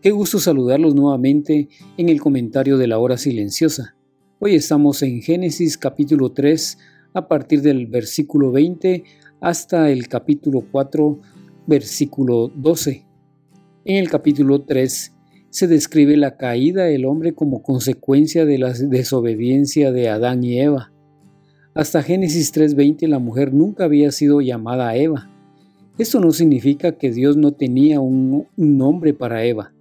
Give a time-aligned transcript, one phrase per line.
[0.00, 3.96] Qué gusto saludarlos nuevamente en el comentario de la hora silenciosa.
[4.38, 6.78] Hoy estamos en Génesis capítulo 3
[7.14, 9.02] a partir del versículo 20
[9.40, 11.20] hasta el capítulo 4
[11.66, 13.06] versículo 12.
[13.86, 15.16] En el capítulo 3
[15.50, 20.92] se describe la caída del hombre como consecuencia de la desobediencia de Adán y Eva.
[21.74, 25.28] Hasta Génesis 3.20 la mujer nunca había sido llamada Eva.
[25.98, 29.72] Esto no significa que Dios no tenía un, nombre para Eva.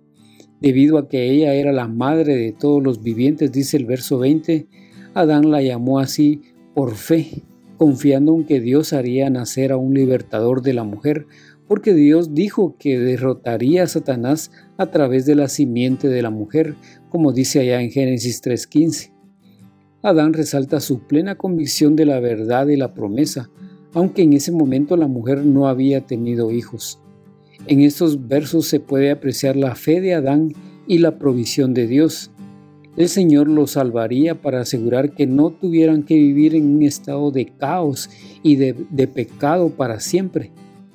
[0.59, 4.67] Debido a que ella era la madre de todos los vivientes, dice el verso 20,
[5.13, 6.41] Adán la llamó así
[6.73, 7.43] por fe,
[7.77, 11.27] confiando en que Dios haría nacer a un libertador de la mujer,
[11.67, 16.75] porque Dios dijo que derrotaría a Satanás a través de la simiente de la mujer,
[17.09, 19.11] como dice allá en Génesis 3.15.
[20.01, 23.49] Adán resalta su plena convicción de la verdad y la promesa,
[23.93, 27.01] aunque en ese momento la mujer no había tenido hijos.
[27.65, 30.53] En estos versos se puede apreciar la fe de Adán
[30.87, 32.31] y la provisión de Dios.
[32.95, 37.45] El Señor los salvaría para asegurar que no tuvieran que vivir en un estado de
[37.45, 38.09] caos
[38.41, 38.73] y de,
[39.07, 40.51] pecado para siempre.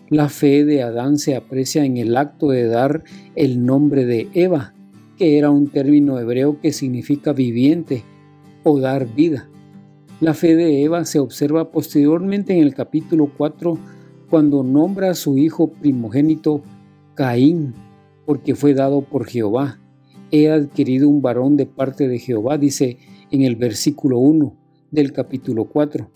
[0.09, 3.05] La fe de Adán se aprecia en el acto de dar
[3.37, 4.75] el nombre de Eva,
[5.17, 8.03] que era un término hebreo que significa viviente
[8.65, 9.49] o dar vida.
[10.21, 13.79] La fe de Eva se observa posteriormente en el capítulo 4
[14.33, 16.63] cuando nombra a su hijo primogénito
[17.15, 17.75] Caín,
[18.25, 19.79] porque fue dado por Jehová.
[20.31, 22.97] He adquirido un varón de parte de Jehová, dice
[23.31, 24.57] en el versículo 1
[24.91, 26.11] del capítulo 4,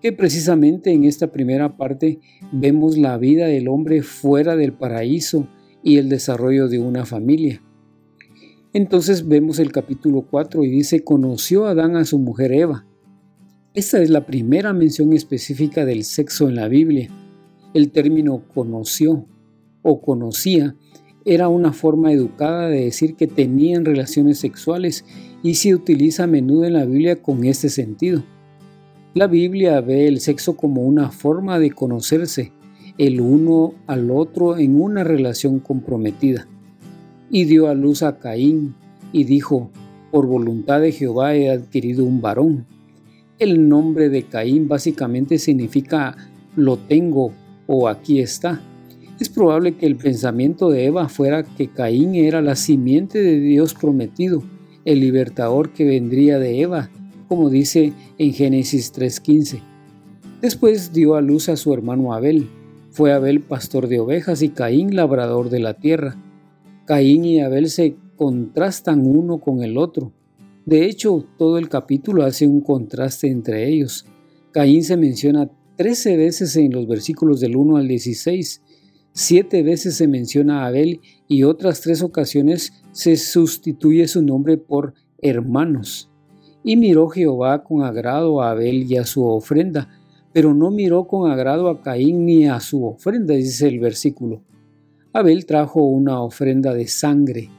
[0.00, 2.20] que precisamente en esta primera parte
[2.52, 5.48] vemos la vida del hombre fuera del paraíso
[5.82, 7.64] y el desarrollo de una familia.
[8.74, 12.86] Entonces vemos el capítulo 4 y dice, conoció Adán a su mujer Eva.
[13.74, 17.10] Esta es la primera mención específica del sexo en la Biblia.
[17.74, 19.26] El término conoció
[19.82, 20.74] o conocía
[21.24, 25.04] era una forma educada de decir que tenían relaciones sexuales
[25.42, 28.22] y se utiliza a menudo en la Biblia con este sentido.
[29.14, 32.52] La Biblia ve el sexo como una forma de conocerse
[32.98, 36.46] el uno al otro en una relación comprometida.
[37.30, 38.74] Y dio a luz a Caín
[39.12, 39.70] y dijo,
[40.10, 42.66] por voluntad de Jehová he adquirido un varón.
[43.38, 46.16] El nombre de Caín básicamente significa
[46.54, 47.32] lo tengo
[47.66, 48.60] o aquí está.
[49.18, 53.74] Es probable que el pensamiento de Eva fuera que Caín era la simiente de Dios
[53.74, 54.42] prometido,
[54.84, 56.90] el libertador que vendría de Eva,
[57.28, 59.60] como dice en Génesis 3.15.
[60.42, 62.48] Después dio a luz a su hermano Abel.
[62.90, 66.16] Fue Abel pastor de ovejas y Caín labrador de la tierra.
[66.84, 70.12] Caín y Abel se contrastan uno con el otro.
[70.66, 74.04] De hecho, todo el capítulo hace un contraste entre ellos.
[74.52, 78.62] Caín se menciona 13 veces en los versículos del 1 al 16.
[79.12, 84.94] Siete veces se menciona a Abel y otras tres ocasiones se sustituye su nombre por
[85.18, 86.10] hermanos.
[86.64, 89.88] Y miró Jehová con agrado a Abel y a su ofrenda,
[90.32, 94.42] pero no miró con agrado a Caín ni a su ofrenda, dice el versículo.
[95.12, 97.50] Abel trajo una ofrenda de sangre,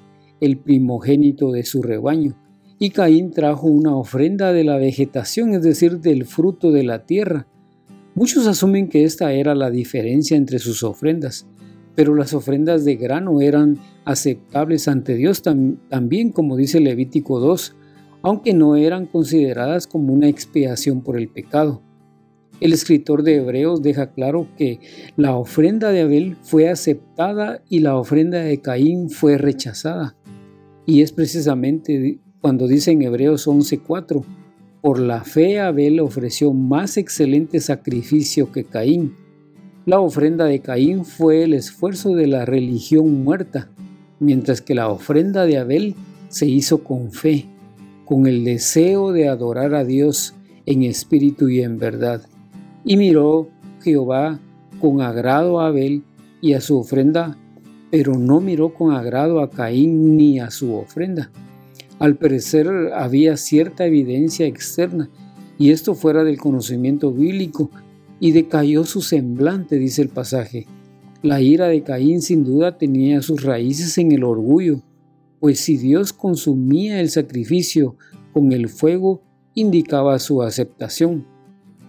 [0.41, 2.35] el primogénito de su rebaño,
[2.79, 7.47] y Caín trajo una ofrenda de la vegetación, es decir, del fruto de la tierra.
[8.17, 11.45] Muchos asumen que esta era la diferencia entre sus ofrendas,
[11.93, 17.75] pero las ofrendas de grano eran aceptables ante Dios también, como dice Levítico 2,
[18.23, 21.83] aunque no eran consideradas como una expiación por el pecado.
[22.59, 24.79] El escritor de Hebreos deja claro que
[25.15, 30.15] la ofrenda de Abel fue aceptada y la ofrenda de Caín fue rechazada.
[30.87, 34.25] Y es precisamente cuando dice en Hebreos 11:4,
[34.87, 39.15] por la fe Abel ofreció más excelente sacrificio que Caín.
[39.85, 43.69] La ofrenda de Caín fue el esfuerzo de la religión muerta,
[44.21, 45.95] mientras que la ofrenda de Abel
[46.29, 47.47] se hizo con fe,
[48.05, 50.35] con el deseo de adorar a Dios
[50.65, 52.21] en espíritu y en verdad.
[52.85, 53.49] Y miró
[53.81, 54.39] Jehová
[54.79, 56.03] con agrado a Abel
[56.39, 57.37] y a su ofrenda,
[57.91, 61.29] pero no miró con agrado a Caín ni a su ofrenda.
[61.99, 65.09] Al parecer había cierta evidencia externa,
[65.57, 67.71] y esto fuera del conocimiento bíblico,
[68.19, 70.67] y decayó su semblante, dice el pasaje.
[71.23, 74.81] La ira de Caín sin duda tenía sus raíces en el orgullo,
[75.39, 77.95] pues si Dios consumía el sacrificio
[78.33, 79.21] con el fuego,
[79.55, 81.25] indicaba su aceptación.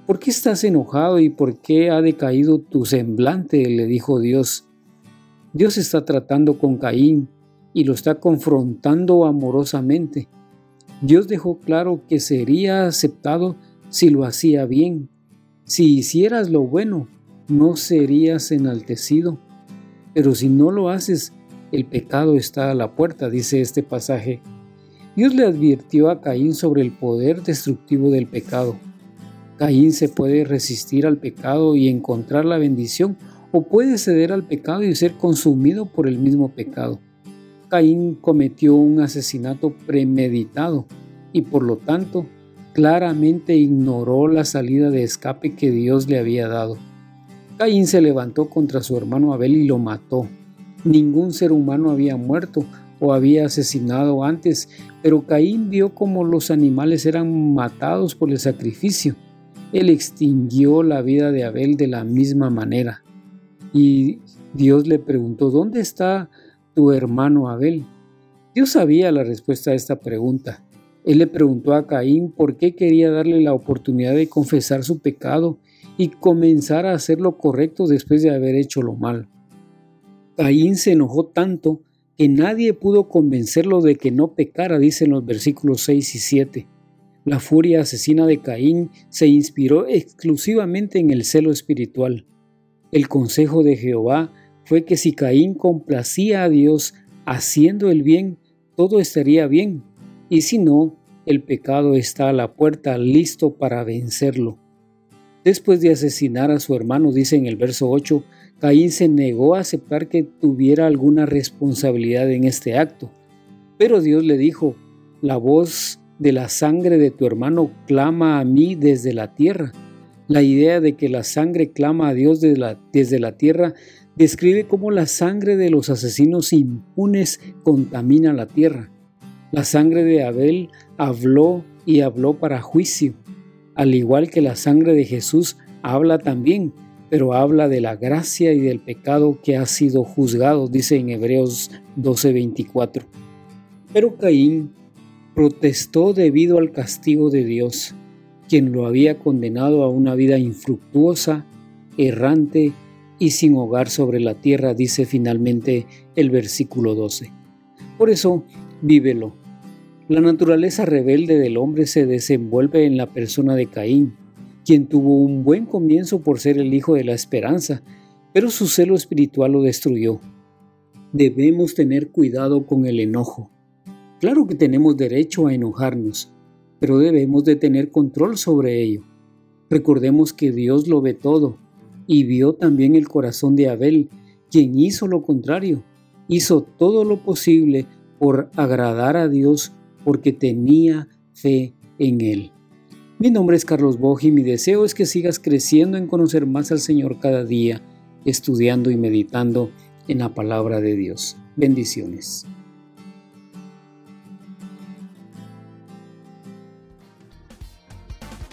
[0.06, 3.68] ¿Por qué estás enojado y por qué ha decaído tu semblante?
[3.68, 4.66] le dijo Dios.
[5.52, 7.28] Dios está tratando con Caín
[7.72, 10.28] y lo está confrontando amorosamente.
[11.00, 13.56] Dios dejó claro que sería aceptado
[13.88, 15.08] si lo hacía bien.
[15.64, 17.08] Si hicieras lo bueno,
[17.48, 19.38] no serías enaltecido.
[20.14, 21.32] Pero si no lo haces,
[21.70, 24.40] el pecado está a la puerta, dice este pasaje.
[25.14, 28.76] Dios le advirtió a Caín sobre el poder destructivo del pecado.
[29.56, 33.16] Caín se puede resistir al pecado y encontrar la bendición,
[33.50, 37.00] o puede ceder al pecado y ser consumido por el mismo pecado.
[37.68, 40.86] Caín cometió un asesinato premeditado
[41.32, 42.26] y por lo tanto
[42.72, 46.78] claramente ignoró la salida de escape que Dios le había dado.
[47.58, 50.26] Caín se levantó contra su hermano Abel y lo mató.
[50.84, 52.64] Ningún ser humano había muerto
[53.00, 54.68] o había asesinado antes,
[55.02, 59.16] pero Caín vio cómo los animales eran matados por el sacrificio.
[59.72, 63.02] Él extinguió la vida de Abel de la misma manera.
[63.72, 64.20] Y
[64.54, 66.30] Dios le preguntó, ¿dónde está
[66.78, 67.86] tu hermano Abel?
[68.54, 70.64] Dios sabía la respuesta a esta pregunta.
[71.04, 75.58] Él le preguntó a Caín por qué quería darle la oportunidad de confesar su pecado
[75.96, 79.26] y comenzar a hacer lo correcto después de haber hecho lo malo.
[80.36, 81.82] Caín se enojó tanto
[82.16, 86.68] que nadie pudo convencerlo de que no pecara, dicen los versículos 6 y 7.
[87.24, 92.24] La furia asesina de Caín se inspiró exclusivamente en el celo espiritual.
[92.92, 94.32] El consejo de Jehová
[94.68, 96.92] fue que si Caín complacía a Dios
[97.24, 98.36] haciendo el bien,
[98.76, 99.82] todo estaría bien,
[100.28, 100.94] y si no,
[101.24, 104.58] el pecado está a la puerta listo para vencerlo.
[105.42, 108.22] Después de asesinar a su hermano, dice en el verso 8,
[108.60, 113.10] Caín se negó a aceptar que tuviera alguna responsabilidad en este acto.
[113.78, 114.76] Pero Dios le dijo,
[115.22, 119.72] la voz de la sangre de tu hermano clama a mí desde la tierra.
[120.28, 123.74] La idea de que la sangre clama a Dios desde la, tierra
[124.14, 128.92] describe cómo la sangre de los asesinos impunes contamina la tierra.
[129.50, 133.14] La sangre de Abel habló y habló para juicio,
[133.74, 136.72] al igual que la sangre de Jesús habla también
[137.10, 141.70] pero habla de la gracia y del pecado que ha sido juzgado, dice en Hebreos
[141.96, 143.06] 12:24.
[143.92, 144.72] Pero Caín
[145.34, 147.94] protestó debido al castigo de Dios,
[148.48, 151.44] quien lo había condenado a una vida infructuosa,
[151.96, 152.72] errante
[153.18, 155.86] y sin hogar sobre la tierra, dice finalmente
[156.16, 157.30] el versículo 12.
[157.98, 158.44] Por eso,
[158.80, 159.34] vívelo.
[160.08, 164.14] La naturaleza rebelde del hombre se desenvuelve en la persona de Caín,
[164.64, 167.82] quien tuvo un buen comienzo por ser el hijo de la esperanza,
[168.32, 170.20] pero su celo espiritual lo destruyó.
[171.12, 173.50] Debemos tener cuidado con el enojo.
[174.20, 176.32] Claro que tenemos derecho a enojarnos,
[176.80, 179.02] pero debemos de tener control sobre ello.
[179.70, 181.58] Recordemos que Dios lo ve todo
[182.06, 184.08] y vio también el corazón de Abel,
[184.50, 185.84] quien hizo lo contrario,
[186.26, 187.86] hizo todo lo posible
[188.18, 189.72] por agradar a Dios
[190.04, 192.52] porque tenía fe en él.
[193.18, 196.70] Mi nombre es Carlos Boj y mi deseo es que sigas creciendo en conocer más
[196.70, 197.82] al Señor cada día,
[198.24, 199.70] estudiando y meditando
[200.06, 201.36] en la palabra de Dios.
[201.56, 202.46] Bendiciones.